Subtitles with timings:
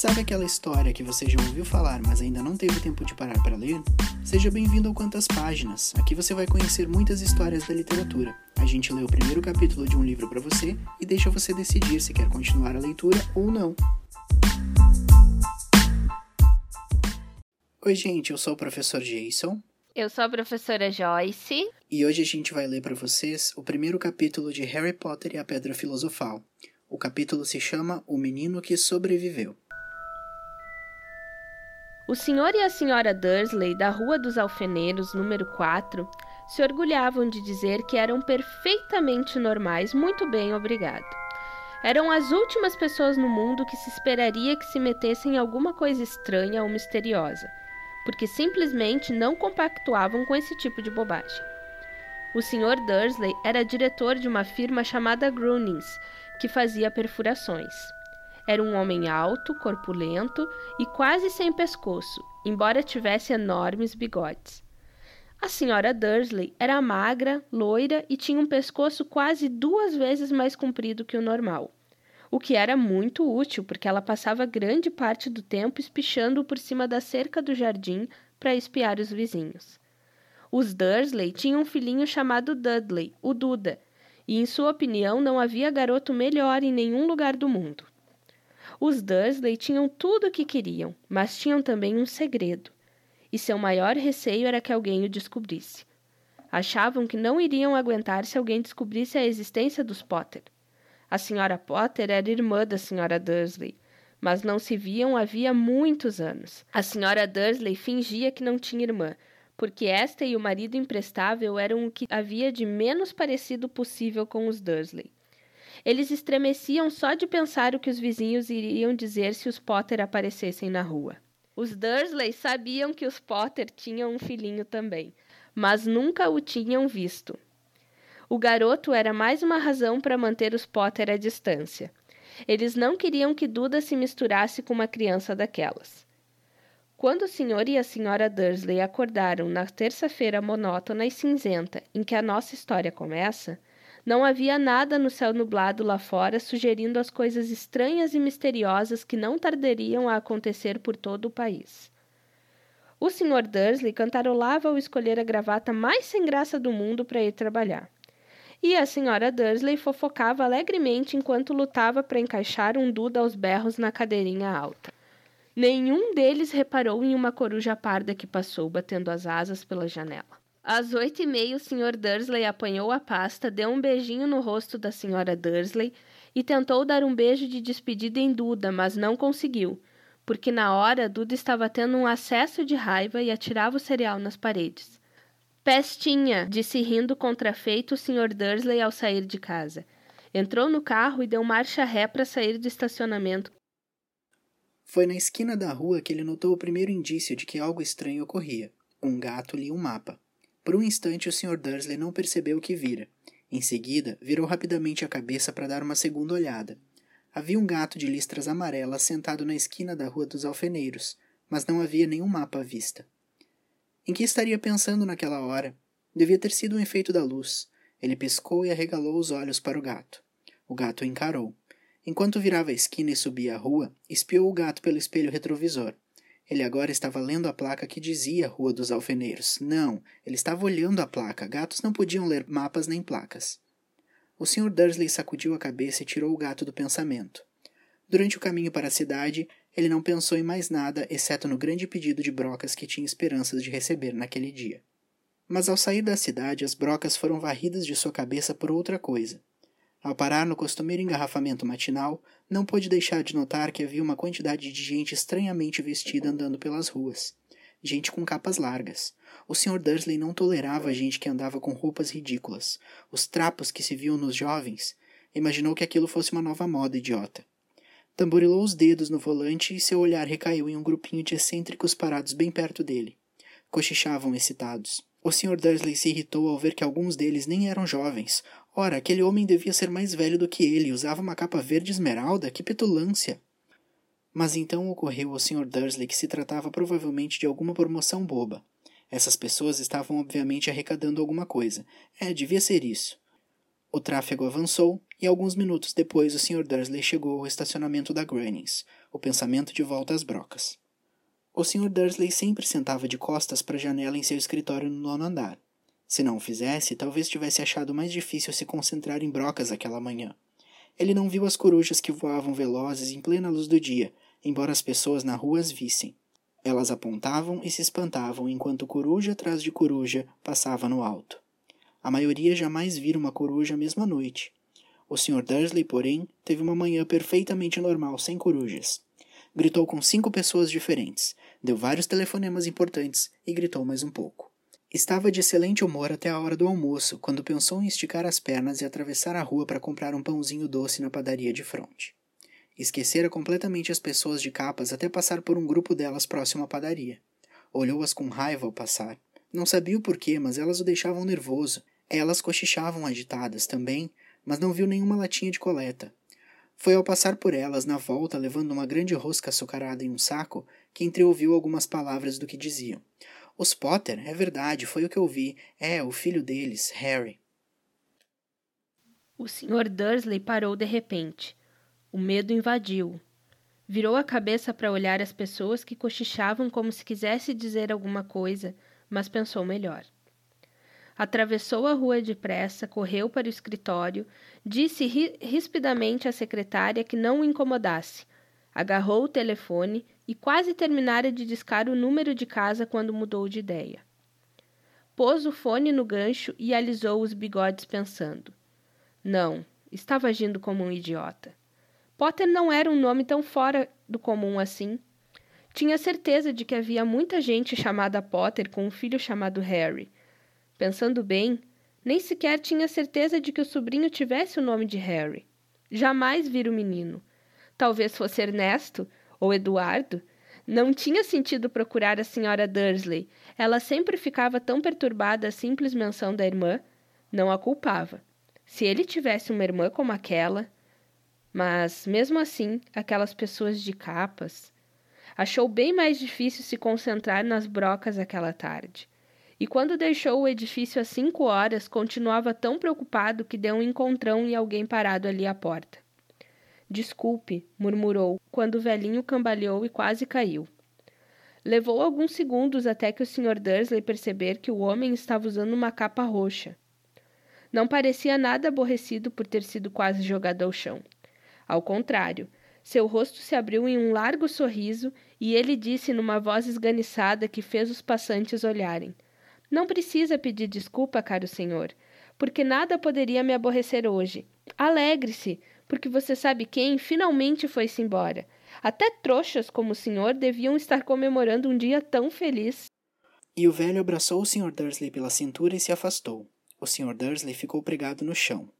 [0.00, 3.38] Sabe aquela história que você já ouviu falar, mas ainda não teve tempo de parar
[3.42, 3.82] para ler?
[4.24, 5.92] Seja bem-vindo ao Quantas Páginas.
[5.94, 8.34] Aqui você vai conhecer muitas histórias da literatura.
[8.56, 12.00] A gente lê o primeiro capítulo de um livro para você e deixa você decidir
[12.00, 13.76] se quer continuar a leitura ou não.
[17.84, 19.62] Oi, gente, eu sou o professor Jason.
[19.94, 21.68] Eu sou a professora Joyce.
[21.90, 25.36] E hoje a gente vai ler para vocês o primeiro capítulo de Harry Potter e
[25.36, 26.42] a Pedra Filosofal.
[26.88, 29.54] O capítulo se chama O Menino que Sobreviveu.
[32.10, 36.06] O senhor e a senhora Dursley, da Rua dos Alfeneiros, número 4,
[36.48, 41.06] se orgulhavam de dizer que eram perfeitamente normais, muito bem, obrigado.
[41.84, 46.02] Eram as últimas pessoas no mundo que se esperaria que se metessem em alguma coisa
[46.02, 47.48] estranha ou misteriosa
[48.04, 51.44] porque simplesmente não compactuavam com esse tipo de bobagem.
[52.34, 52.76] O Sr.
[52.86, 56.00] Dursley era diretor de uma firma chamada Grunings,
[56.40, 57.74] que fazia perfurações.
[58.50, 60.44] Era um homem alto, corpulento
[60.76, 64.60] e quase sem pescoço, embora tivesse enormes bigodes.
[65.40, 71.04] A senhora Dursley era magra, loira e tinha um pescoço quase duas vezes mais comprido
[71.04, 71.72] que o normal
[72.28, 76.88] o que era muito útil, porque ela passava grande parte do tempo espichando por cima
[76.88, 78.08] da cerca do jardim
[78.40, 79.78] para espiar os vizinhos.
[80.50, 83.78] Os Dursley tinham um filhinho chamado Dudley, o Duda,
[84.26, 87.89] e em sua opinião não havia garoto melhor em nenhum lugar do mundo.
[88.80, 92.70] Os Dursley tinham tudo o que queriam, mas tinham também um segredo,
[93.30, 95.84] e seu maior receio era que alguém o descobrisse.
[96.50, 100.42] Achavam que não iriam aguentar se alguém descobrisse a existência dos Potter.
[101.10, 103.76] A senhora Potter era irmã da senhora Dursley,
[104.18, 106.64] mas não se viam havia muitos anos.
[106.72, 109.14] A senhora Dursley fingia que não tinha irmã,
[109.58, 114.48] porque esta e o marido imprestável eram o que havia de menos parecido possível com
[114.48, 115.12] os Dursley.
[115.84, 120.68] Eles estremeciam só de pensar o que os vizinhos iriam dizer se os Potter aparecessem
[120.68, 121.16] na rua.
[121.56, 125.14] Os Dursley sabiam que os Potter tinham um filhinho também,
[125.54, 127.38] mas nunca o tinham visto.
[128.28, 131.90] O garoto era mais uma razão para manter os Potter à distância.
[132.46, 136.06] Eles não queriam que Duda se misturasse com uma criança daquelas.
[136.96, 142.14] Quando o senhor e a senhora Dursley acordaram na terça-feira monótona e cinzenta em que
[142.14, 143.58] a nossa história começa,
[144.04, 149.16] não havia nada no céu nublado lá fora sugerindo as coisas estranhas e misteriosas que
[149.16, 151.90] não tardariam a acontecer por todo o país.
[152.98, 157.32] O senhor Dursley cantarolava ao escolher a gravata mais sem graça do mundo para ir
[157.32, 157.90] trabalhar
[158.62, 163.90] e a senhora Dursley fofocava alegremente enquanto lutava para encaixar um Duda aos berros na
[163.90, 164.92] cadeirinha alta.
[165.56, 170.39] Nenhum deles reparou em uma coruja parda que passou batendo as asas pela janela.
[170.62, 171.96] Às oito e meia, o Sr.
[171.96, 175.92] Dursley apanhou a pasta, deu um beijinho no rosto da senhora Dursley
[176.34, 179.80] e tentou dar um beijo de despedida em Duda, mas não conseguiu,
[180.26, 184.36] porque na hora Duda estava tendo um acesso de raiva e atirava o cereal nas
[184.36, 185.00] paredes.
[185.64, 188.34] Pestinha, disse rindo contrafeito o Sr.
[188.34, 189.86] Dursley ao sair de casa.
[190.32, 193.50] Entrou no carro e deu marcha ré para sair do estacionamento.
[194.84, 198.24] Foi na esquina da rua que ele notou o primeiro indício de que algo estranho
[198.24, 198.72] ocorria.
[199.02, 200.20] Um gato lia um mapa.
[200.64, 201.56] Por um instante o Sr.
[201.56, 203.08] Dursley não percebeu o que vira.
[203.50, 206.78] Em seguida, virou rapidamente a cabeça para dar uma segunda olhada.
[207.32, 211.16] Havia um gato de listras amarelas sentado na esquina da Rua dos Alfeneiros,
[211.48, 213.06] mas não havia nenhum mapa à vista.
[214.06, 215.76] Em que estaria pensando naquela hora?
[216.14, 217.68] Devia ter sido um efeito da luz.
[218.02, 220.22] Ele piscou e arregalou os olhos para o gato.
[220.66, 221.54] O gato o encarou.
[222.06, 225.94] Enquanto virava a esquina e subia a rua, espiou o gato pelo espelho retrovisor.
[226.50, 229.58] Ele agora estava lendo a placa que dizia Rua dos Alfeneiros.
[229.60, 231.46] Não, ele estava olhando a placa.
[231.46, 233.60] Gatos não podiam ler mapas nem placas.
[234.36, 234.68] O Sr.
[234.68, 237.44] Dursley sacudiu a cabeça e tirou o gato do pensamento.
[238.08, 239.46] Durante o caminho para a cidade,
[239.76, 243.62] ele não pensou em mais nada exceto no grande pedido de brocas que tinha esperanças
[243.62, 244.82] de receber naquele dia.
[245.46, 249.40] Mas ao sair da cidade, as brocas foram varridas de sua cabeça por outra coisa.
[250.02, 254.72] Ao parar no costumeiro engarrafamento matinal, não pôde deixar de notar que havia uma quantidade
[254.72, 257.34] de gente estranhamente vestida andando pelas ruas.
[257.82, 259.14] Gente com capas largas.
[259.46, 259.78] O Sr.
[259.78, 262.78] Dursley não tolerava gente que andava com roupas ridículas.
[263.10, 264.96] Os trapos que se viam nos jovens.
[265.34, 267.44] Imaginou que aquilo fosse uma nova moda idiota.
[268.16, 272.32] Tamborilou os dedos no volante e seu olhar recaiu em um grupinho de excêntricos parados
[272.32, 273.16] bem perto dele.
[273.70, 275.02] Cochichavam excitados.
[275.22, 275.56] O Sr.
[275.56, 278.42] Dursley se irritou ao ver que alguns deles nem eram jovens.
[278.82, 281.90] Ora, aquele homem devia ser mais velho do que ele e usava uma capa verde
[281.90, 282.50] esmeralda.
[282.50, 283.38] Que petulância!
[284.32, 285.66] Mas então ocorreu ao Sr.
[285.66, 288.64] Dursley que se tratava provavelmente de alguma promoção boba.
[289.10, 291.84] Essas pessoas estavam obviamente arrecadando alguma coisa.
[292.18, 293.20] É, devia ser isso.
[293.92, 296.66] O tráfego avançou e alguns minutos depois o Sr.
[296.66, 300.78] Dursley chegou ao estacionamento da Grunnings, o pensamento de volta às brocas.
[301.52, 301.90] O Sr.
[301.90, 305.58] Dursley sempre sentava de costas para a janela em seu escritório no nono andar.
[306.10, 310.34] Se não o fizesse, talvez tivesse achado mais difícil se concentrar em brocas aquela manhã.
[310.98, 314.12] Ele não viu as corujas que voavam velozes em plena luz do dia,
[314.44, 316.16] embora as pessoas na rua as vissem.
[316.64, 321.40] Elas apontavam e se espantavam enquanto coruja atrás de coruja passava no alto.
[322.02, 324.52] A maioria jamais vira uma coruja mesmo à noite.
[325.08, 325.44] O Sr.
[325.44, 329.00] Dursley, porém, teve uma manhã perfeitamente normal, sem corujas.
[329.54, 334.49] Gritou com cinco pessoas diferentes, deu vários telefonemas importantes e gritou mais um pouco.
[334.92, 338.80] Estava de excelente humor até a hora do almoço, quando pensou em esticar as pernas
[338.80, 342.12] e atravessar a rua para comprar um pãozinho doce na padaria de fronte.
[342.76, 347.20] Esquecera completamente as pessoas de capas até passar por um grupo delas próximo à padaria.
[347.72, 349.16] Olhou-as com raiva ao passar.
[349.52, 351.84] Não sabia o porquê, mas elas o deixavam nervoso.
[352.08, 354.10] Elas cochichavam agitadas também,
[354.44, 356.12] mas não viu nenhuma latinha de coleta.
[356.76, 360.66] Foi ao passar por elas, na volta, levando uma grande rosca açucarada em um saco,
[360.92, 363.00] que entreouviu algumas palavras do que diziam.
[363.60, 365.54] Os Potter, é verdade, foi o que eu vi.
[365.78, 367.38] É, o filho deles, Harry.
[369.36, 369.86] O Sr.
[369.90, 371.54] Dursley parou de repente.
[372.10, 373.20] O medo invadiu.
[373.86, 378.74] Virou a cabeça para olhar as pessoas que cochichavam como se quisesse dizer alguma coisa,
[379.10, 380.06] mas pensou melhor.
[381.14, 384.26] Atravessou a rua depressa, correu para o escritório,
[384.64, 388.24] disse ri rispidamente à secretária que não o incomodasse.
[388.74, 393.58] Agarrou o telefone e quase terminara de discar o número de casa quando mudou de
[393.58, 393.98] ideia.
[395.16, 398.54] Pôs o fone no gancho e alisou os bigodes pensando.
[399.24, 401.52] Não, estava agindo como um idiota.
[402.16, 405.00] Potter não era um nome tão fora do comum assim.
[405.74, 410.12] Tinha certeza de que havia muita gente chamada Potter com um filho chamado Harry.
[410.78, 411.58] Pensando bem,
[412.04, 415.44] nem sequer tinha certeza de que o sobrinho tivesse o nome de Harry.
[415.90, 417.20] Jamais vira o menino.
[417.76, 419.08] Talvez fosse Ernesto
[419.40, 420.22] ou Eduardo.
[420.66, 423.28] Não tinha sentido procurar a senhora Dursley.
[423.58, 426.78] Ela sempre ficava tão perturbada à simples menção da irmã.
[427.32, 428.22] Não a culpava.
[428.64, 430.70] Se ele tivesse uma irmã como aquela,
[431.52, 434.72] mas, mesmo assim, aquelas pessoas de capas.
[435.36, 439.08] Achou bem mais difícil se concentrar nas brocas aquela tarde.
[439.58, 444.46] E quando deixou o edifício às cinco horas, continuava tão preocupado que deu um encontrão
[444.46, 445.98] em alguém parado ali à porta.
[446.90, 450.66] Desculpe, murmurou, quando o velhinho cambaleou e quase caiu.
[451.64, 453.60] Levou alguns segundos até que o Sr.
[453.60, 456.76] Dursley perceber que o homem estava usando uma capa roxa.
[457.72, 461.00] Não parecia nada aborrecido por ter sido quase jogado ao chão.
[461.68, 462.48] Ao contrário,
[462.82, 467.62] seu rosto se abriu em um largo sorriso e ele disse numa voz esganiçada que
[467.62, 469.14] fez os passantes olharem:
[469.70, 471.94] Não precisa pedir desculpa, caro senhor,
[472.36, 474.44] porque nada poderia me aborrecer hoje.
[474.76, 475.60] Alegre-se,
[475.90, 478.46] porque você sabe quem finalmente foi-se embora.
[478.80, 482.86] Até trouxas como o senhor deviam estar comemorando um dia tão feliz.
[483.56, 484.70] E o velho abraçou o Sr.
[484.70, 486.48] Dursley pela cintura e se afastou.
[486.80, 487.12] O Sr.
[487.12, 488.70] Dursley ficou pregado no chão.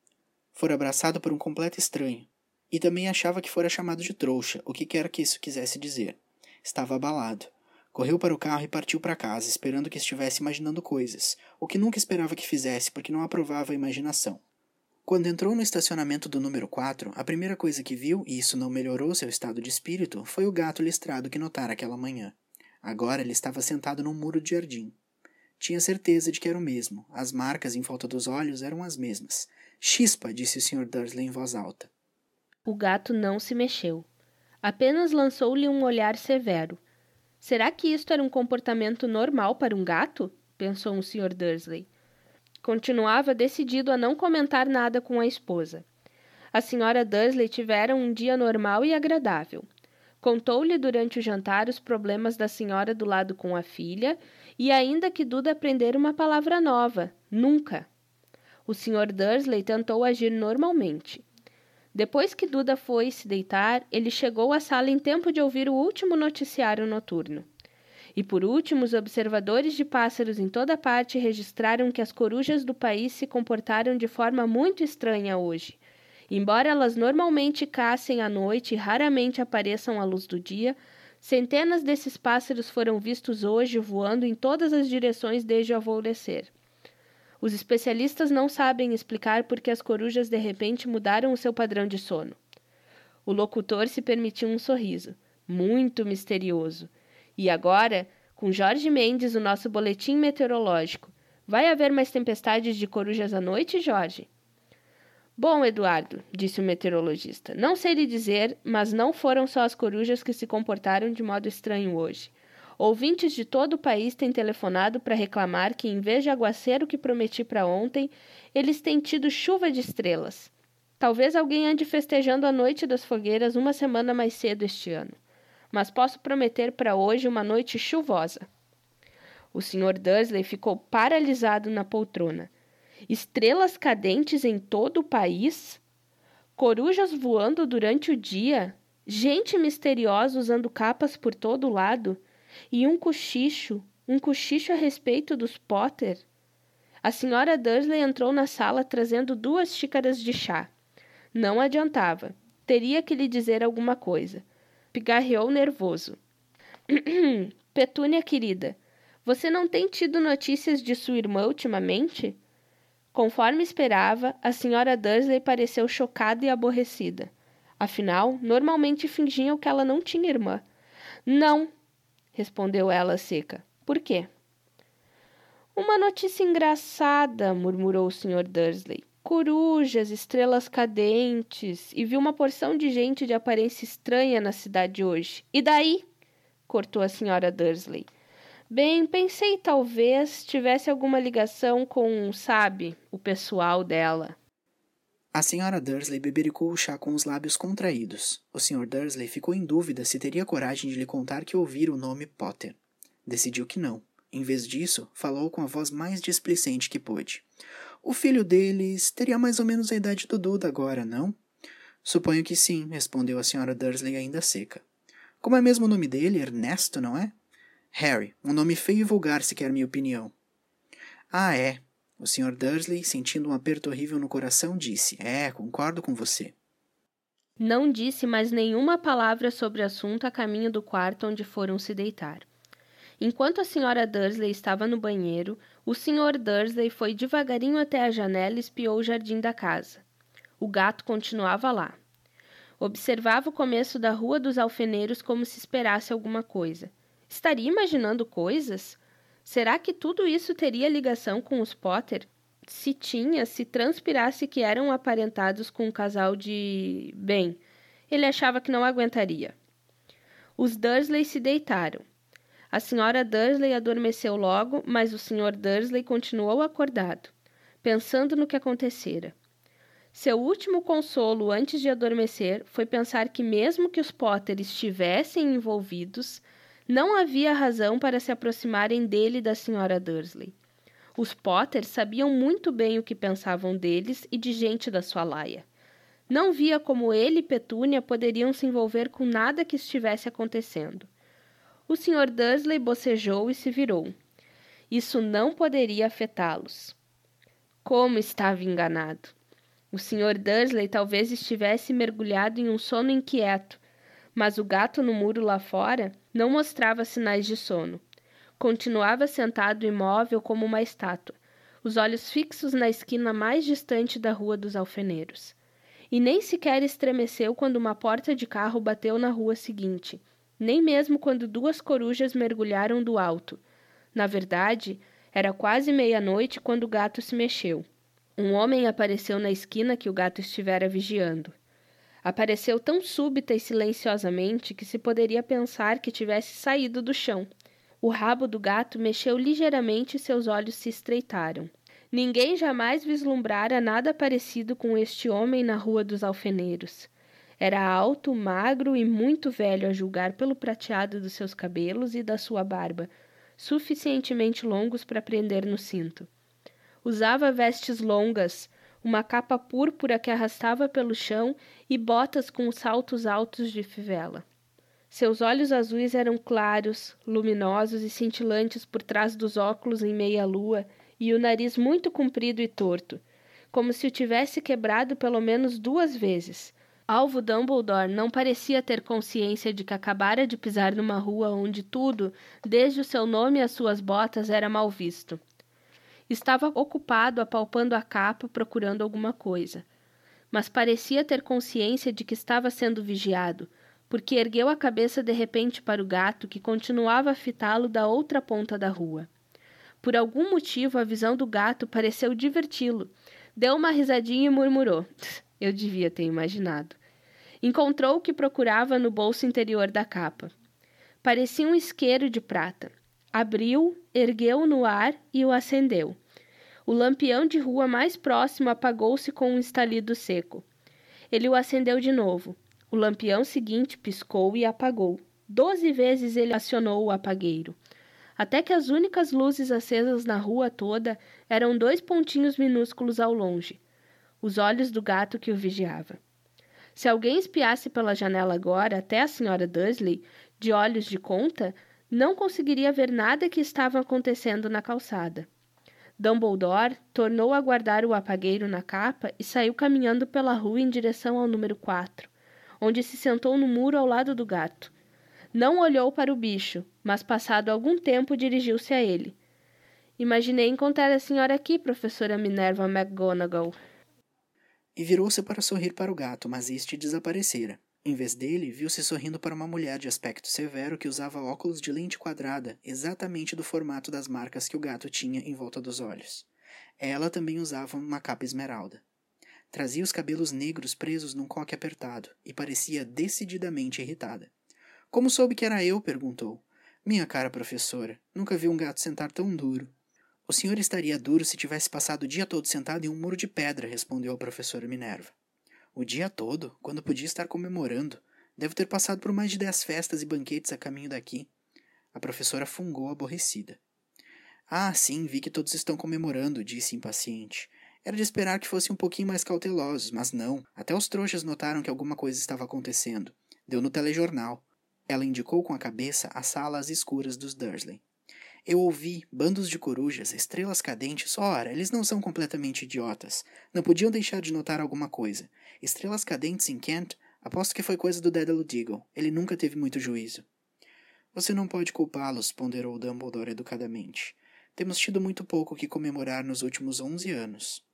[0.52, 2.28] Fora abraçado por um completo estranho,
[2.70, 6.16] e também achava que fora chamado de trouxa, o que quer que isso quisesse dizer.
[6.62, 7.46] Estava abalado.
[7.92, 11.76] Correu para o carro e partiu para casa, esperando que estivesse imaginando coisas, o que
[11.76, 14.40] nunca esperava que fizesse, porque não aprovava a imaginação.
[15.10, 18.70] Quando entrou no estacionamento do número 4, a primeira coisa que viu, e isso não
[18.70, 22.32] melhorou seu estado de espírito, foi o gato listrado que notara aquela manhã.
[22.80, 24.94] Agora ele estava sentado num muro de jardim.
[25.58, 27.04] Tinha certeza de que era o mesmo.
[27.10, 29.48] As marcas em volta dos olhos eram as mesmas.
[29.80, 30.86] Chispa, disse o Sr.
[30.88, 31.90] Dursley em voz alta.
[32.64, 34.04] O gato não se mexeu.
[34.62, 36.78] Apenas lançou-lhe um olhar severo.
[37.40, 40.32] Será que isto era um comportamento normal para um gato?
[40.56, 41.34] pensou o Sr.
[41.34, 41.88] Dursley.
[42.62, 45.84] Continuava decidido a não comentar nada com a esposa.
[46.52, 49.64] A senhora Dursley tivera um dia normal e agradável.
[50.20, 54.18] Contou-lhe durante o jantar os problemas da senhora do lado com a filha
[54.58, 57.10] e ainda que Duda aprender uma palavra nova.
[57.30, 57.88] Nunca.
[58.66, 59.10] O Sr.
[59.12, 61.24] Dursley tentou agir normalmente.
[61.94, 65.74] Depois que Duda foi se deitar, ele chegou à sala em tempo de ouvir o
[65.74, 67.44] último noticiário noturno.
[68.16, 72.74] E por último, os observadores de pássaros em toda parte registraram que as corujas do
[72.74, 75.78] país se comportaram de forma muito estranha hoje.
[76.30, 80.76] Embora elas normalmente caçem à noite e raramente apareçam à luz do dia,
[81.20, 86.46] centenas desses pássaros foram vistos hoje voando em todas as direções desde o alvorecer.
[87.40, 91.86] Os especialistas não sabem explicar por que as corujas de repente mudaram o seu padrão
[91.86, 92.36] de sono.
[93.24, 95.14] O locutor se permitiu um sorriso,
[95.48, 96.88] muito misterioso.
[97.36, 101.10] E agora, com Jorge Mendes, o nosso boletim meteorológico.
[101.46, 104.28] Vai haver mais tempestades de corujas à noite, Jorge?
[105.36, 110.22] Bom, Eduardo, disse o meteorologista, não sei lhe dizer, mas não foram só as corujas
[110.22, 112.30] que se comportaram de modo estranho hoje.
[112.76, 116.96] Ouvintes de todo o país têm telefonado para reclamar que, em vez de aguaceiro que
[116.96, 118.10] prometi para ontem,
[118.54, 120.50] eles têm tido chuva de estrelas.
[120.98, 125.12] Talvez alguém ande festejando a noite das fogueiras uma semana mais cedo este ano.
[125.70, 128.48] Mas posso prometer para hoje uma noite chuvosa.
[129.52, 129.98] O Sr.
[129.98, 132.50] Dursley ficou paralisado na poltrona
[133.08, 135.80] estrelas cadentes em todo o país,
[136.54, 138.74] corujas voando durante o dia,
[139.06, 142.16] gente misteriosa usando capas por todo lado
[142.70, 146.18] e um cochicho, um cochicho a respeito dos Potter.
[147.02, 150.68] A senhora Dursley entrou na sala trazendo duas xícaras de chá.
[151.32, 152.34] Não adiantava.
[152.66, 154.44] Teria que lhe dizer alguma coisa.
[154.92, 156.18] Pigarreou nervoso.
[157.72, 158.76] Petúnia querida,
[159.24, 162.36] você não tem tido notícias de sua irmã ultimamente?
[163.12, 167.30] Conforme esperava, a senhora Dursley pareceu chocada e aborrecida.
[167.78, 170.60] Afinal, normalmente fingiam que ela não tinha irmã.
[171.24, 171.68] Não,
[172.32, 173.64] respondeu ela seca.
[173.86, 174.28] Por quê?
[175.76, 178.46] Uma notícia engraçada, murmurou o Sr.
[178.46, 179.04] Dursley.
[179.22, 185.44] Corujas, estrelas cadentes, e viu uma porção de gente de aparência estranha na cidade hoje.
[185.52, 186.04] E daí?
[186.66, 188.06] cortou a senhora Dursley.
[188.68, 194.36] Bem, pensei talvez tivesse alguma ligação com, sabe, o pessoal dela.
[195.32, 198.42] A senhora Dursley bebericou o chá com os lábios contraídos.
[198.52, 198.86] O Sr.
[198.86, 202.74] Dursley ficou em dúvida se teria coragem de lhe contar que ouvira o nome Potter.
[203.26, 204.02] Decidiu que não.
[204.32, 207.42] Em vez disso, falou com a voz mais displicente que pôde.
[208.02, 211.34] O filho deles teria mais ou menos a idade do Duda agora, não?
[212.02, 214.82] Suponho que sim, respondeu a senhora Dursley ainda seca.
[215.40, 216.38] Como é mesmo o nome dele?
[216.38, 217.32] Ernesto, não é?
[217.90, 220.32] Harry, um nome feio e vulgar se quer minha opinião.
[221.30, 221.80] Ah, é.
[222.18, 222.54] O Sr.
[222.54, 226.54] Dursley, sentindo um aperto horrível no coração, disse: É, concordo com você.
[227.58, 231.94] Não disse mais nenhuma palavra sobre o assunto a caminho do quarto onde foram se
[231.94, 232.40] deitar.
[233.20, 236.38] Enquanto a senhora Dursley estava no banheiro, o Sr.
[236.38, 239.98] Dursley foi devagarinho até a janela e espiou o jardim da casa.
[240.58, 241.94] O gato continuava lá.
[242.78, 246.90] Observava o começo da Rua dos Alfeneiros como se esperasse alguma coisa.
[247.28, 248.98] Estaria imaginando coisas?
[249.44, 252.26] Será que tudo isso teria ligação com os Potter?
[252.66, 257.12] Se tinha, se transpirasse que eram aparentados com um casal de.
[257.14, 257.58] Bem,
[258.10, 259.54] ele achava que não aguentaria.
[260.56, 262.00] Os Dursley se deitaram.
[262.72, 265.56] A senhora Dursley adormeceu logo, mas o Sr.
[265.56, 267.30] Dursley continuou acordado,
[267.82, 269.34] pensando no que acontecera.
[270.12, 276.40] Seu último consolo antes de adormecer foi pensar que, mesmo que os Potter estivessem envolvidos,
[276.86, 280.52] não havia razão para se aproximarem dele e da senhora Dursley.
[281.16, 285.64] Os Potter sabiam muito bem o que pensavam deles e de gente da sua laia.
[286.28, 291.06] Não via como ele e Petúnia poderiam se envolver com nada que estivesse acontecendo.
[291.90, 292.30] O Sr.
[292.30, 294.14] Dursley bocejou e se virou.
[294.88, 296.94] Isso não poderia afetá-los.
[297.82, 299.30] Como estava enganado!
[299.90, 300.38] O Sr.
[300.38, 303.80] Dursley talvez estivesse mergulhado em um sono inquieto,
[304.32, 308.00] mas o gato no muro lá fora não mostrava sinais de sono.
[308.56, 311.34] Continuava sentado imóvel como uma estátua,
[311.82, 315.56] os olhos fixos na esquina mais distante da Rua dos Alfeneiros.
[316.08, 320.22] E nem sequer estremeceu quando uma porta de carro bateu na rua seguinte,
[320.60, 323.58] nem mesmo quando duas corujas mergulharam do alto.
[324.14, 325.00] Na verdade,
[325.32, 327.82] era quase meia-noite quando o gato se mexeu.
[328.36, 331.52] Um homem apareceu na esquina que o gato estivera vigiando.
[332.22, 337.46] Apareceu tão súbita e silenciosamente que se poderia pensar que tivesse saído do chão.
[338.02, 341.70] O rabo do gato mexeu ligeiramente e seus olhos se estreitaram.
[342.12, 347.08] Ninguém jamais vislumbrara nada parecido com este homem na Rua dos Alfeneiros.
[347.62, 352.38] Era alto, magro e muito velho a julgar pelo prateado dos seus cabelos e da
[352.38, 353.06] sua barba,
[353.54, 356.26] suficientemente longos para prender no cinto.
[357.04, 358.70] Usava vestes longas,
[359.04, 361.54] uma capa púrpura que arrastava pelo chão
[361.88, 364.42] e botas com saltos altos de fivela.
[365.10, 370.86] Seus olhos azuis eram claros, luminosos e cintilantes por trás dos óculos em meia-lua
[371.18, 373.20] e o nariz muito comprido e torto,
[373.70, 376.72] como se o tivesse quebrado pelo menos duas vezes.
[377.12, 382.32] Alvo Dumbledore não parecia ter consciência de que acabara de pisar numa rua onde tudo,
[382.64, 385.36] desde o seu nome às suas botas, era mal visto.
[386.28, 389.84] Estava ocupado apalpando a capa procurando alguma coisa.
[390.52, 393.68] Mas parecia ter consciência de que estava sendo vigiado,
[394.08, 398.40] porque ergueu a cabeça de repente para o gato que continuava a fitá-lo da outra
[398.40, 399.28] ponta da rua.
[400.00, 403.10] Por algum motivo, a visão do gato pareceu diverti-lo,
[403.56, 405.04] Deu uma risadinha e murmurou:
[405.60, 406.99] Eu devia ter imaginado.
[407.62, 410.50] Encontrou o que procurava no bolso interior da capa.
[411.22, 412.90] Parecia um isqueiro de prata.
[413.32, 416.16] Abriu, ergueu-o no ar e o acendeu.
[416.86, 420.64] O lampião de rua mais próximo apagou-se com um estalido seco.
[421.30, 422.56] Ele o acendeu de novo.
[422.90, 425.20] O lampião seguinte piscou e apagou.
[425.48, 427.74] Doze vezes ele acionou o apagueiro,
[428.38, 433.80] até que as únicas luzes acesas na rua toda eram dois pontinhos minúsculos ao longe
[434.42, 436.18] os olhos do gato que o vigiava.
[437.00, 440.22] Se alguém espiasse pela janela agora até a senhora Dursley,
[440.58, 441.74] de olhos de conta,
[442.10, 445.48] não conseguiria ver nada que estava acontecendo na calçada.
[446.18, 451.38] Dumbledore tornou a guardar o apagueiro na capa e saiu caminhando pela rua em direção
[451.38, 452.28] ao número 4,
[452.78, 454.92] onde se sentou no muro ao lado do gato.
[455.54, 459.34] Não olhou para o bicho, mas passado algum tempo dirigiu-se a ele.
[460.18, 463.72] Imaginei encontrar a senhora aqui, professora Minerva McGonagall.
[465.00, 467.80] E virou-se para sorrir para o gato, mas este desaparecera.
[468.04, 471.90] Em vez dele, viu-se sorrindo para uma mulher de aspecto severo que usava óculos de
[471.90, 476.44] lente quadrada, exatamente do formato das marcas que o gato tinha em volta dos olhos.
[476.98, 479.02] Ela também usava uma capa esmeralda.
[479.70, 484.52] Trazia os cabelos negros presos num coque apertado e parecia decididamente irritada.
[485.10, 485.98] Como soube que era eu?
[486.02, 486.62] perguntou.
[487.06, 489.88] Minha cara professora, nunca vi um gato sentar tão duro.
[490.50, 493.46] O senhor estaria duro se tivesse passado o dia todo sentado em um muro de
[493.46, 495.30] pedra, respondeu a professora Minerva.
[495.94, 498.20] O dia todo, quando podia estar comemorando.
[498.58, 501.48] Devo ter passado por mais de dez festas e banquetes a caminho daqui.
[502.12, 503.78] A professora fungou aborrecida.
[504.68, 507.70] Ah, sim, vi que todos estão comemorando, disse impaciente.
[508.04, 510.64] Era de esperar que fossem um pouquinho mais cautelosos, mas não.
[510.74, 513.32] Até os trouxas notaram que alguma coisa estava acontecendo.
[513.68, 514.66] Deu no telejornal.
[515.08, 518.02] Ela indicou com a cabeça a sala às escuras dos Dursley.
[518.70, 521.36] Eu ouvi bandos de corujas, estrelas cadentes.
[521.36, 523.44] Ora, eles não são completamente idiotas.
[523.74, 525.50] Não podiam deixar de notar alguma coisa.
[525.82, 529.02] Estrelas cadentes em Kent, aposto que foi coisa do Dédalo Deagle.
[529.12, 530.44] Ele nunca teve muito juízo.
[531.34, 534.36] Você não pode culpá-los, ponderou Dumbledore educadamente.
[534.76, 537.84] Temos tido muito pouco que comemorar nos últimos onze anos.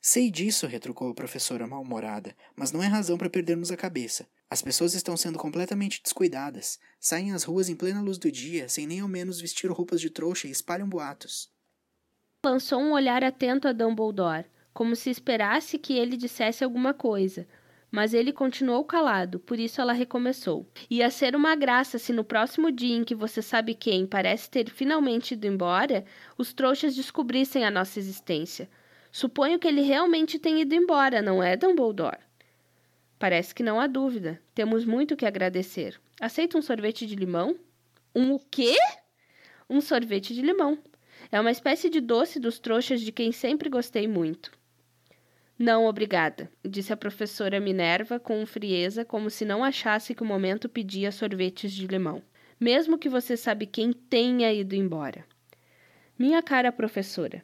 [0.00, 4.26] Sei disso, retrucou a professora mal-humorada, mas não é razão para perdermos a cabeça.
[4.52, 6.78] As pessoas estão sendo completamente descuidadas.
[7.00, 10.10] Saem às ruas em plena luz do dia, sem nem ao menos vestir roupas de
[10.10, 11.50] trouxa e espalham boatos.
[12.44, 17.48] Lançou um olhar atento a Dumbledore, como se esperasse que ele dissesse alguma coisa.
[17.90, 20.70] Mas ele continuou calado, por isso ela recomeçou.
[20.90, 24.68] Ia ser uma graça se no próximo dia em que você sabe quem parece ter
[24.68, 26.04] finalmente ido embora,
[26.36, 28.68] os trouxas descobrissem a nossa existência.
[29.10, 32.18] Suponho que ele realmente tenha ido embora, não é, Dumbledore?
[33.22, 34.42] Parece que não há dúvida.
[34.52, 36.00] Temos muito que agradecer.
[36.20, 37.56] Aceita um sorvete de limão?
[38.12, 38.74] Um o quê?
[39.70, 40.76] Um sorvete de limão.
[41.30, 44.50] É uma espécie de doce dos trouxas de quem sempre gostei muito.
[45.56, 50.68] Não, obrigada, disse a professora Minerva com frieza, como se não achasse que o momento
[50.68, 52.20] pedia sorvetes de limão.
[52.58, 55.24] Mesmo que você sabe quem tenha ido embora.
[56.18, 57.40] Minha cara professora,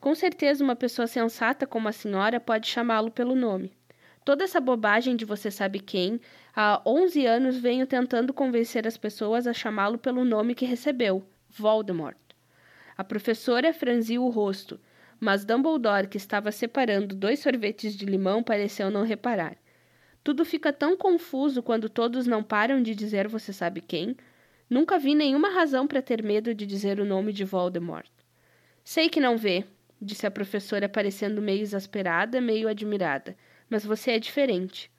[0.00, 3.78] com certeza uma pessoa sensata como a senhora pode chamá-lo pelo nome.
[4.24, 6.20] Toda essa bobagem de você sabe quem,
[6.54, 12.18] há 11 anos venho tentando convencer as pessoas a chamá-lo pelo nome que recebeu, Voldemort.
[12.98, 14.78] A professora franziu o rosto,
[15.18, 19.56] mas Dumbledore, que estava separando dois sorvetes de limão, pareceu não reparar.
[20.22, 24.14] Tudo fica tão confuso quando todos não param de dizer você sabe quem.
[24.68, 28.10] Nunca vi nenhuma razão para ter medo de dizer o nome de Voldemort.
[28.84, 29.64] Sei que não vê,
[30.00, 33.34] disse a professora, parecendo meio exasperada, meio admirada
[33.70, 34.90] mas você é diferente.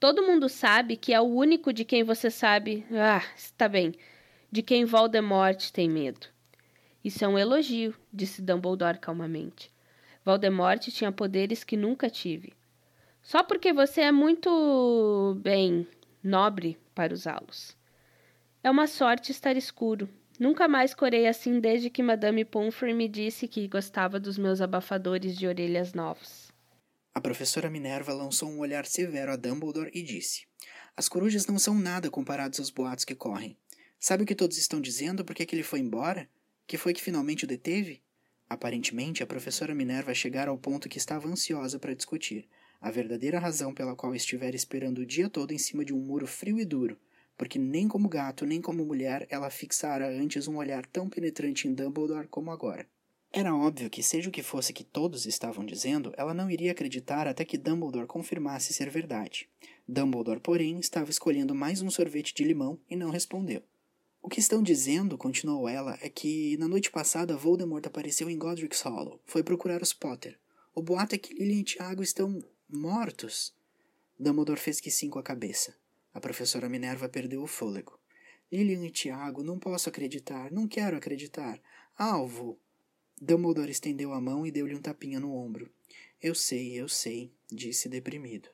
[0.00, 2.84] Todo mundo sabe que é o único de quem você sabe.
[2.92, 3.94] Ah, está bem.
[4.50, 6.26] De quem Voldemort tem medo.
[7.04, 9.72] Isso é um elogio, disse Dumbledore calmamente.
[10.24, 12.52] Voldemort tinha poderes que nunca tive.
[13.22, 15.38] Só porque você é muito.
[15.40, 15.86] bem.
[16.22, 17.76] nobre para usá-los.
[18.62, 20.08] É uma sorte estar escuro.
[20.38, 25.36] Nunca mais corei assim desde que Madame Pomfrey me disse que gostava dos meus abafadores
[25.36, 26.47] de orelhas novos.
[27.18, 30.46] A professora Minerva lançou um olhar severo a Dumbledore e disse:
[30.96, 33.56] As corujas não são nada comparados aos boatos que correm.
[33.98, 36.28] Sabe o que todos estão dizendo porque que ele foi embora?
[36.64, 38.00] Que foi que finalmente o deteve?
[38.48, 42.48] Aparentemente, a professora Minerva chegara ao ponto que estava ansiosa para discutir,
[42.80, 46.24] a verdadeira razão pela qual estivera esperando o dia todo em cima de um muro
[46.24, 46.96] frio e duro,
[47.36, 51.74] porque nem como gato nem como mulher ela fixara antes um olhar tão penetrante em
[51.74, 52.86] Dumbledore como agora.
[53.30, 57.26] Era óbvio que, seja o que fosse que todos estavam dizendo, ela não iria acreditar
[57.26, 59.48] até que Dumbledore confirmasse ser verdade.
[59.86, 63.62] Dumbledore, porém, estava escolhendo mais um sorvete de limão e não respondeu.
[64.22, 68.80] O que estão dizendo, continuou ela, é que na noite passada Voldemort apareceu em Godric's
[68.80, 69.20] Hollow.
[69.26, 70.38] Foi procurar os Potter.
[70.74, 73.54] O boato é que Lilian e Tiago estão mortos.
[74.18, 75.76] Dumbledore fez que sim com a cabeça.
[76.14, 77.98] A professora Minerva perdeu o fôlego.
[78.50, 81.60] Lilian e Tiago, não posso acreditar, não quero acreditar.
[81.96, 82.58] Alvo!
[83.20, 85.68] Dumbledore estendeu a mão e deu-lhe um tapinha no ombro.
[86.22, 88.48] Eu sei, eu sei, disse deprimido.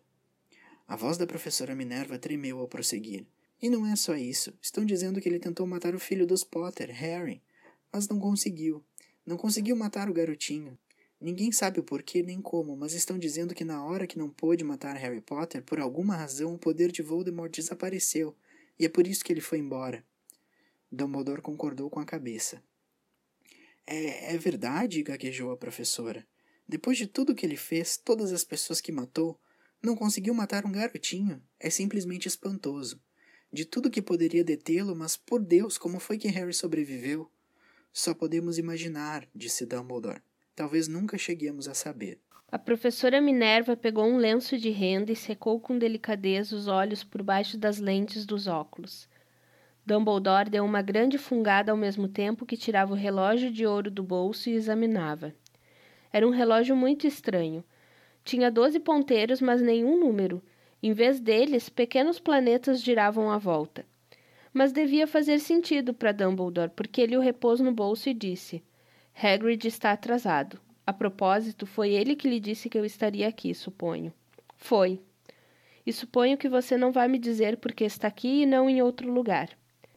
[0.88, 3.26] A voz da professora Minerva tremeu ao prosseguir.
[3.60, 4.52] E não é só isso.
[4.60, 7.42] Estão dizendo que ele tentou matar o filho dos Potter, Harry.
[7.92, 8.82] Mas não conseguiu.
[9.24, 10.78] Não conseguiu matar o garotinho.
[11.20, 14.62] Ninguém sabe o porquê nem como, mas estão dizendo que na hora que não pôde
[14.64, 18.36] matar Harry Potter, por alguma razão o poder de Voldemort desapareceu,
[18.78, 20.04] e é por isso que ele foi embora.
[20.92, 22.62] Dumbledore concordou com a cabeça.
[23.86, 26.26] É, é verdade, gaguejou a professora.
[26.66, 29.38] Depois de tudo que ele fez, todas as pessoas que matou,
[29.82, 31.42] não conseguiu matar um garotinho.
[31.60, 33.00] É simplesmente espantoso.
[33.52, 37.30] De tudo que poderia detê-lo, mas por Deus, como foi que Harry sobreviveu?
[37.92, 40.22] Só podemos imaginar, disse Dumbledore.
[40.56, 42.18] Talvez nunca cheguemos a saber.
[42.50, 47.22] A professora Minerva pegou um lenço de renda e secou com delicadeza os olhos por
[47.22, 49.08] baixo das lentes dos óculos.
[49.86, 54.02] Dumbledore deu uma grande fungada ao mesmo tempo que tirava o relógio de ouro do
[54.02, 55.34] bolso e examinava.
[56.10, 57.62] Era um relógio muito estranho.
[58.24, 60.42] Tinha doze ponteiros, mas nenhum número.
[60.82, 63.84] Em vez deles, pequenos planetas giravam à volta.
[64.54, 68.62] Mas devia fazer sentido para Dumbledore, porque ele o repôs no bolso e disse:
[69.14, 70.58] Hagrid está atrasado.
[70.86, 74.14] A propósito, foi ele que lhe disse que eu estaria aqui, suponho.
[74.56, 74.98] Foi.
[75.84, 79.12] E suponho que você não vai me dizer porque está aqui e não em outro
[79.12, 79.50] lugar.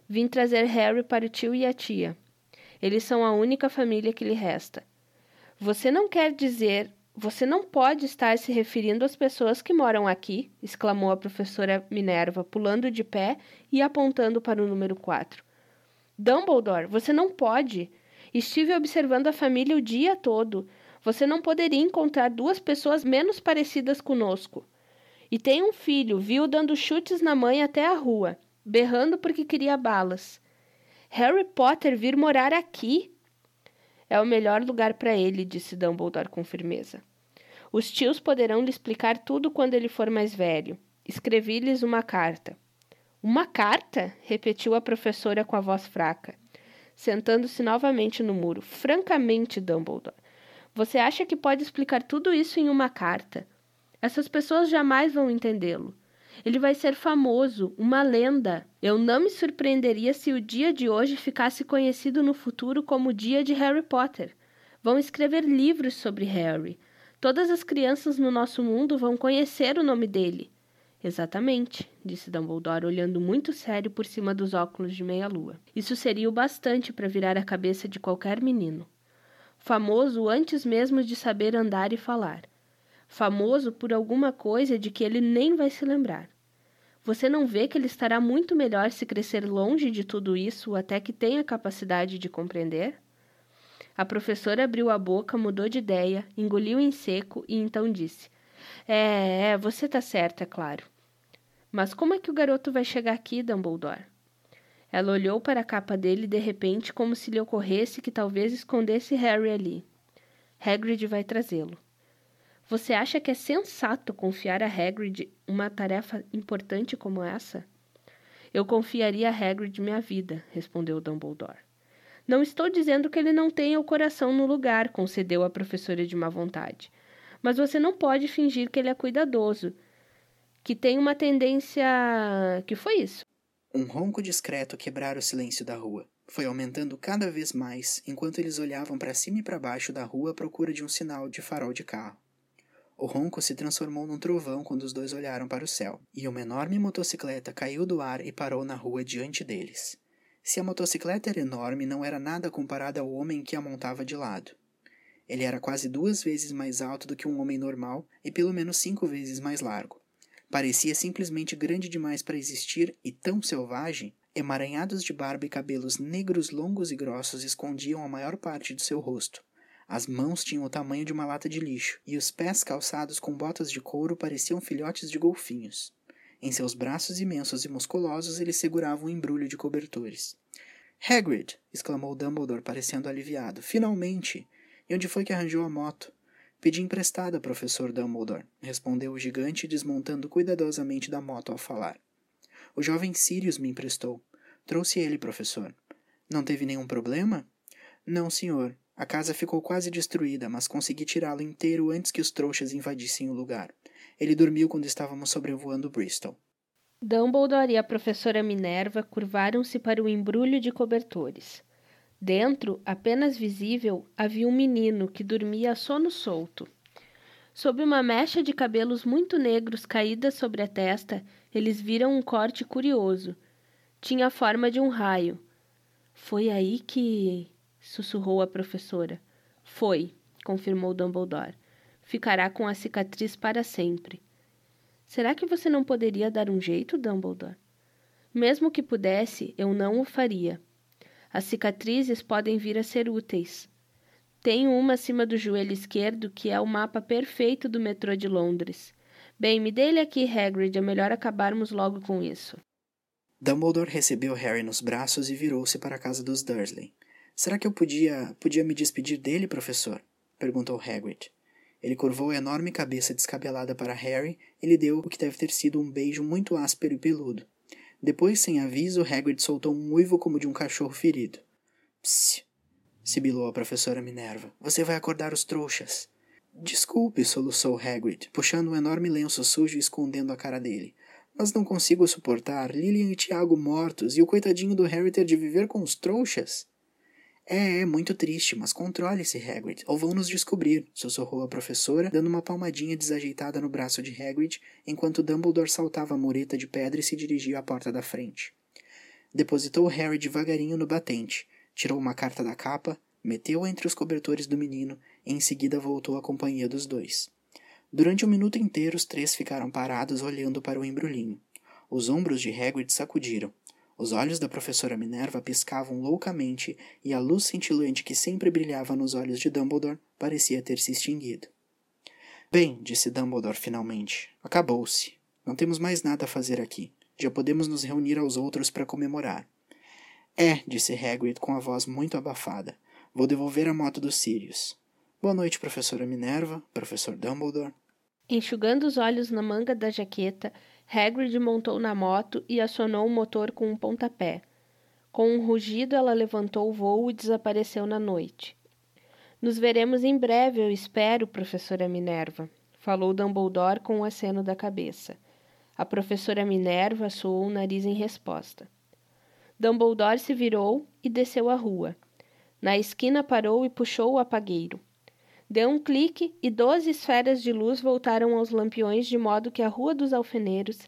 [0.10, 2.16] Vim trazer Harry para o tio e a tia.
[2.82, 4.84] Eles são a única família que lhe resta.
[5.60, 6.92] Você não quer dizer.
[7.20, 12.44] Você não pode estar se referindo às pessoas que moram aqui, exclamou a professora Minerva,
[12.44, 13.38] pulando de pé
[13.72, 15.44] e apontando para o número 4.
[16.16, 17.90] Dumbledore, você não pode.
[18.32, 20.70] Estive observando a família o dia todo.
[21.04, 24.64] Você não poderia encontrar duas pessoas menos parecidas conosco.
[25.32, 29.78] E tem um filho, viu dando chutes na mãe até a rua, berrando porque queria
[29.78, 30.42] balas.
[31.10, 33.12] Harry Potter vir morar aqui?
[34.10, 37.02] É o melhor lugar para ele, disse Dumbledore com firmeza.
[37.72, 40.78] Os tios poderão lhe explicar tudo quando ele for mais velho.
[41.06, 42.58] Escrevi-lhes uma carta.
[43.22, 44.14] Uma carta?
[44.22, 46.36] repetiu a professora com a voz fraca
[46.98, 48.60] sentando-se novamente no muro.
[48.60, 50.16] Francamente, Dumbledore,
[50.74, 53.48] você acha que pode explicar tudo isso em uma carta?
[54.02, 55.96] Essas pessoas jamais vão entendê-lo.
[56.46, 58.66] Ele vai ser famoso, uma lenda.
[58.82, 63.14] Eu não me surpreenderia se o dia de hoje ficasse conhecido no futuro como o
[63.14, 64.36] dia de Harry Potter.
[64.82, 66.80] Vão escrever livros sobre Harry.
[67.20, 70.52] Todas as crianças no nosso mundo vão conhecer o nome dele.
[71.04, 75.60] Exatamente, disse Dumbledore, olhando muito sério por cima dos óculos de meia-lua.
[75.76, 78.88] Isso seria o bastante para virar a cabeça de qualquer menino.
[79.58, 82.44] Famoso antes mesmo de saber andar e falar.
[83.08, 86.30] Famoso por alguma coisa de que ele nem vai se lembrar.
[87.04, 91.00] Você não vê que ele estará muito melhor se crescer longe de tudo isso até
[91.00, 92.96] que tenha capacidade de compreender?
[93.96, 98.30] A professora abriu a boca, mudou de ideia, engoliu em seco e então disse:
[98.88, 100.86] é, é, você tá certa, é claro.
[101.72, 104.06] Mas como é que o garoto vai chegar aqui, Dumbledore?
[104.92, 109.16] Ela olhou para a capa dele de repente, como se lhe ocorresse que talvez escondesse
[109.16, 109.86] Harry ali.
[110.60, 111.78] Hagrid vai trazê-lo.
[112.70, 117.66] Você acha que é sensato confiar a Hagrid uma tarefa importante como essa?
[118.54, 121.60] Eu confiaria a Hagrid minha vida, respondeu Dumbledore.
[122.28, 126.16] Não estou dizendo que ele não tenha o coração no lugar, concedeu a professora de
[126.16, 126.92] má vontade
[127.42, 129.74] mas você não pode fingir que ele é cuidadoso,
[130.64, 131.86] que tem uma tendência.
[132.66, 133.22] Que foi isso?
[133.74, 136.06] Um ronco discreto quebrara o silêncio da rua.
[136.30, 140.32] Foi aumentando cada vez mais enquanto eles olhavam para cima e para baixo da rua
[140.32, 142.18] à procura de um sinal de farol de carro.
[142.98, 146.42] O ronco se transformou num trovão quando os dois olharam para o céu, e uma
[146.42, 149.96] enorme motocicleta caiu do ar e parou na rua diante deles.
[150.44, 154.16] Se a motocicleta era enorme, não era nada comparada ao homem que a montava de
[154.16, 154.56] lado.
[155.30, 158.78] Ele era quase duas vezes mais alto do que um homem normal e pelo menos
[158.78, 160.02] cinco vezes mais largo.
[160.50, 164.16] Parecia simplesmente grande demais para existir e tão selvagem.
[164.34, 169.00] Emaranhados de barba e cabelos negros longos e grossos escondiam a maior parte do seu
[169.00, 169.44] rosto.
[169.88, 173.34] As mãos tinham o tamanho de uma lata de lixo, e os pés calçados com
[173.34, 175.94] botas de couro pareciam filhotes de golfinhos.
[176.42, 180.36] Em seus braços imensos e musculosos ele segurava um embrulho de cobertores.
[181.08, 181.58] Hagrid!
[181.74, 183.62] exclamou Dumbledore, parecendo aliviado.
[183.62, 184.46] Finalmente!
[184.90, 186.12] E onde foi que arranjou a moto?
[186.60, 192.00] Pedi emprestada, professor Dumbledore, respondeu o gigante, desmontando cuidadosamente da moto ao falar.
[192.76, 194.22] O jovem Sirius me emprestou.
[194.66, 195.74] Trouxe ele, professor.
[196.30, 197.48] Não teve nenhum problema?
[198.06, 198.76] Não, senhor.
[198.98, 203.34] A casa ficou quase destruída, mas consegui tirá-lo inteiro antes que os trouxas invadissem o
[203.34, 203.72] lugar.
[204.20, 206.36] Ele dormiu quando estávamos sobrevoando Bristol.
[207.00, 211.64] Dumbledore e a professora Minerva curvaram-se para o embrulho de cobertores.
[212.20, 216.68] Dentro, apenas visível, havia um menino que dormia a sono solto.
[217.54, 222.66] Sob uma mecha de cabelos muito negros caída sobre a testa, eles viram um corte
[222.66, 223.36] curioso.
[224.02, 225.40] Tinha a forma de um raio.
[226.14, 227.48] Foi aí que.
[227.88, 229.22] Sussurrou a professora.
[229.64, 231.56] Foi, confirmou Dumbledore.
[232.04, 234.22] Ficará com a cicatriz para sempre.
[235.06, 237.56] Será que você não poderia dar um jeito, Dumbledore?
[238.34, 240.62] Mesmo que pudesse, eu não o faria.
[241.32, 243.70] As cicatrizes podem vir a ser úteis.
[244.42, 248.94] Tenho uma acima do joelho esquerdo que é o mapa perfeito do metrô de Londres.
[249.40, 250.78] Bem, me dê ele aqui, Hagrid.
[250.78, 252.58] É melhor acabarmos logo com isso.
[253.40, 256.94] Dumbledore recebeu Harry nos braços e virou-se para a casa dos Dursley.
[257.38, 260.04] Será que eu podia, podia me despedir dele, professor?
[260.40, 261.32] perguntou Hagrid.
[261.84, 265.52] Ele curvou a enorme cabeça descabelada para Harry e lhe deu o que deve ter
[265.52, 267.46] sido um beijo muito áspero e peludo.
[268.02, 271.38] Depois, sem aviso, Hagrid soltou um uivo como de um cachorro ferido.
[272.02, 272.44] Psst!
[273.04, 274.52] sibilou a professora Minerva.
[274.60, 276.10] Você vai acordar os trouxas.
[276.56, 280.96] Desculpe, soluçou Hagrid, puxando um enorme lenço sujo e escondendo a cara dele.
[281.38, 285.36] Mas não consigo suportar Lilian e Tiago mortos e o coitadinho do Harry ter de
[285.36, 286.66] viver com os trouxas.
[287.50, 292.28] É, é muito triste, mas controle-se, Hagrid, ou vão nos descobrir, sussurrou a professora, dando
[292.28, 297.04] uma palmadinha desajeitada no braço de Hagrid, enquanto Dumbledore saltava a mureta de pedra e
[297.04, 298.54] se dirigia à porta da frente.
[299.34, 304.58] Depositou Harry devagarinho no batente, tirou uma carta da capa, meteu-a entre os cobertores do
[304.58, 307.30] menino e em seguida voltou à companhia dos dois.
[307.94, 311.40] Durante um minuto inteiro, os três ficaram parados olhando para o embrulhinho.
[311.90, 313.54] Os ombros de Hagrid sacudiram,
[313.98, 319.16] os olhos da professora Minerva piscavam loucamente e a luz cintilante que sempre brilhava nos
[319.16, 321.48] olhos de Dumbledore parecia ter se extinguido.
[322.52, 325.16] Bem, disse Dumbledore finalmente, acabou-se.
[325.46, 326.94] Não temos mais nada a fazer aqui.
[327.20, 329.48] Já podemos nos reunir aos outros para comemorar.
[330.38, 332.78] É, disse Hagrid com a voz muito abafada.
[333.14, 334.78] Vou devolver a moto dos Sirius.
[335.20, 337.74] Boa noite, professora Minerva, professor Dumbledore.
[338.30, 340.54] Enxugando os olhos na manga da jaqueta,
[340.90, 344.42] Hagrid montou na moto e acionou o motor com um pontapé.
[345.12, 348.56] Com um rugido, ela levantou o voo e desapareceu na noite.
[349.42, 355.18] Nos veremos em breve, eu espero, professora Minerva, falou Dumbledore com um aceno da cabeça.
[355.78, 358.68] A professora Minerva soou o nariz em resposta.
[359.60, 361.96] Dumbledore se virou e desceu a rua.
[362.62, 364.80] Na esquina parou e puxou o apagueiro.
[365.50, 369.70] Deu um clique e doze esferas de luz voltaram aos lampiões de modo que a
[369.70, 370.80] Rua dos Alfeneiros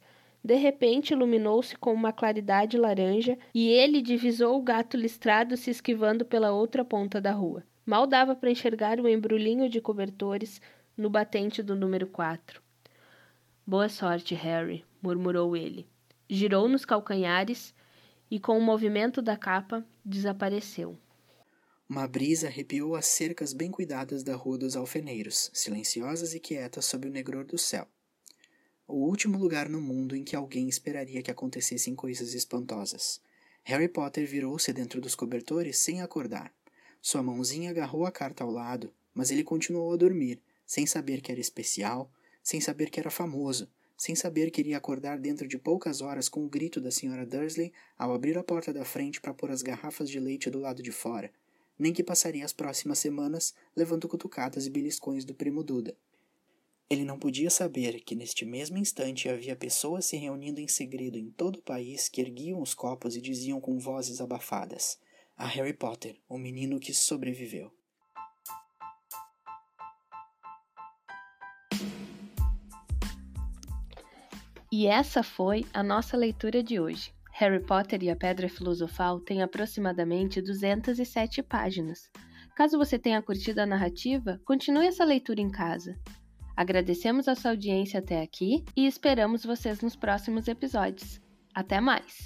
[0.44, 6.26] de repente iluminou-se com uma claridade laranja e ele divisou o gato listrado se esquivando
[6.26, 7.64] pela outra ponta da rua.
[7.86, 10.62] Mal dava para enxergar o embrulhinho de cobertores
[10.96, 12.62] no batente do número 4.
[13.66, 15.88] Boa sorte, Harry, murmurou ele.
[16.30, 17.74] Girou nos calcanhares
[18.30, 20.98] e, com o movimento da capa, desapareceu.
[21.90, 27.08] Uma brisa arrepiou as cercas bem cuidadas da Rua dos Alfeneiros, silenciosas e quietas sob
[27.08, 27.88] o negror do céu.
[28.88, 33.20] O último lugar no mundo em que alguém esperaria que acontecessem coisas espantosas.
[33.64, 36.54] Harry Potter virou-se dentro dos cobertores sem acordar.
[37.02, 41.32] Sua mãozinha agarrou a carta ao lado, mas ele continuou a dormir, sem saber que
[41.32, 42.12] era especial,
[42.44, 46.46] sem saber que era famoso, sem saber que iria acordar dentro de poucas horas com
[46.46, 47.26] o grito da Sra.
[47.26, 50.84] Dursley ao abrir a porta da frente para pôr as garrafas de leite do lado
[50.84, 51.32] de fora,
[51.80, 55.96] nem que passaria as próximas semanas levando cutucadas e beliscões do primo Duda.
[56.90, 61.30] Ele não podia saber que neste mesmo instante havia pessoas se reunindo em segredo em
[61.32, 65.00] todo o país que erguiam os copos e diziam com vozes abafadas:
[65.38, 67.72] A Harry Potter, o menino que sobreviveu.
[74.72, 77.12] E essa foi a nossa leitura de hoje.
[77.40, 82.10] Harry Potter e a Pedra Filosofal tem aproximadamente 207 páginas.
[82.54, 85.98] Caso você tenha curtido a narrativa, continue essa leitura em casa.
[86.54, 91.22] Agradecemos a sua audiência até aqui e esperamos vocês nos próximos episódios.
[91.56, 92.26] Até mais!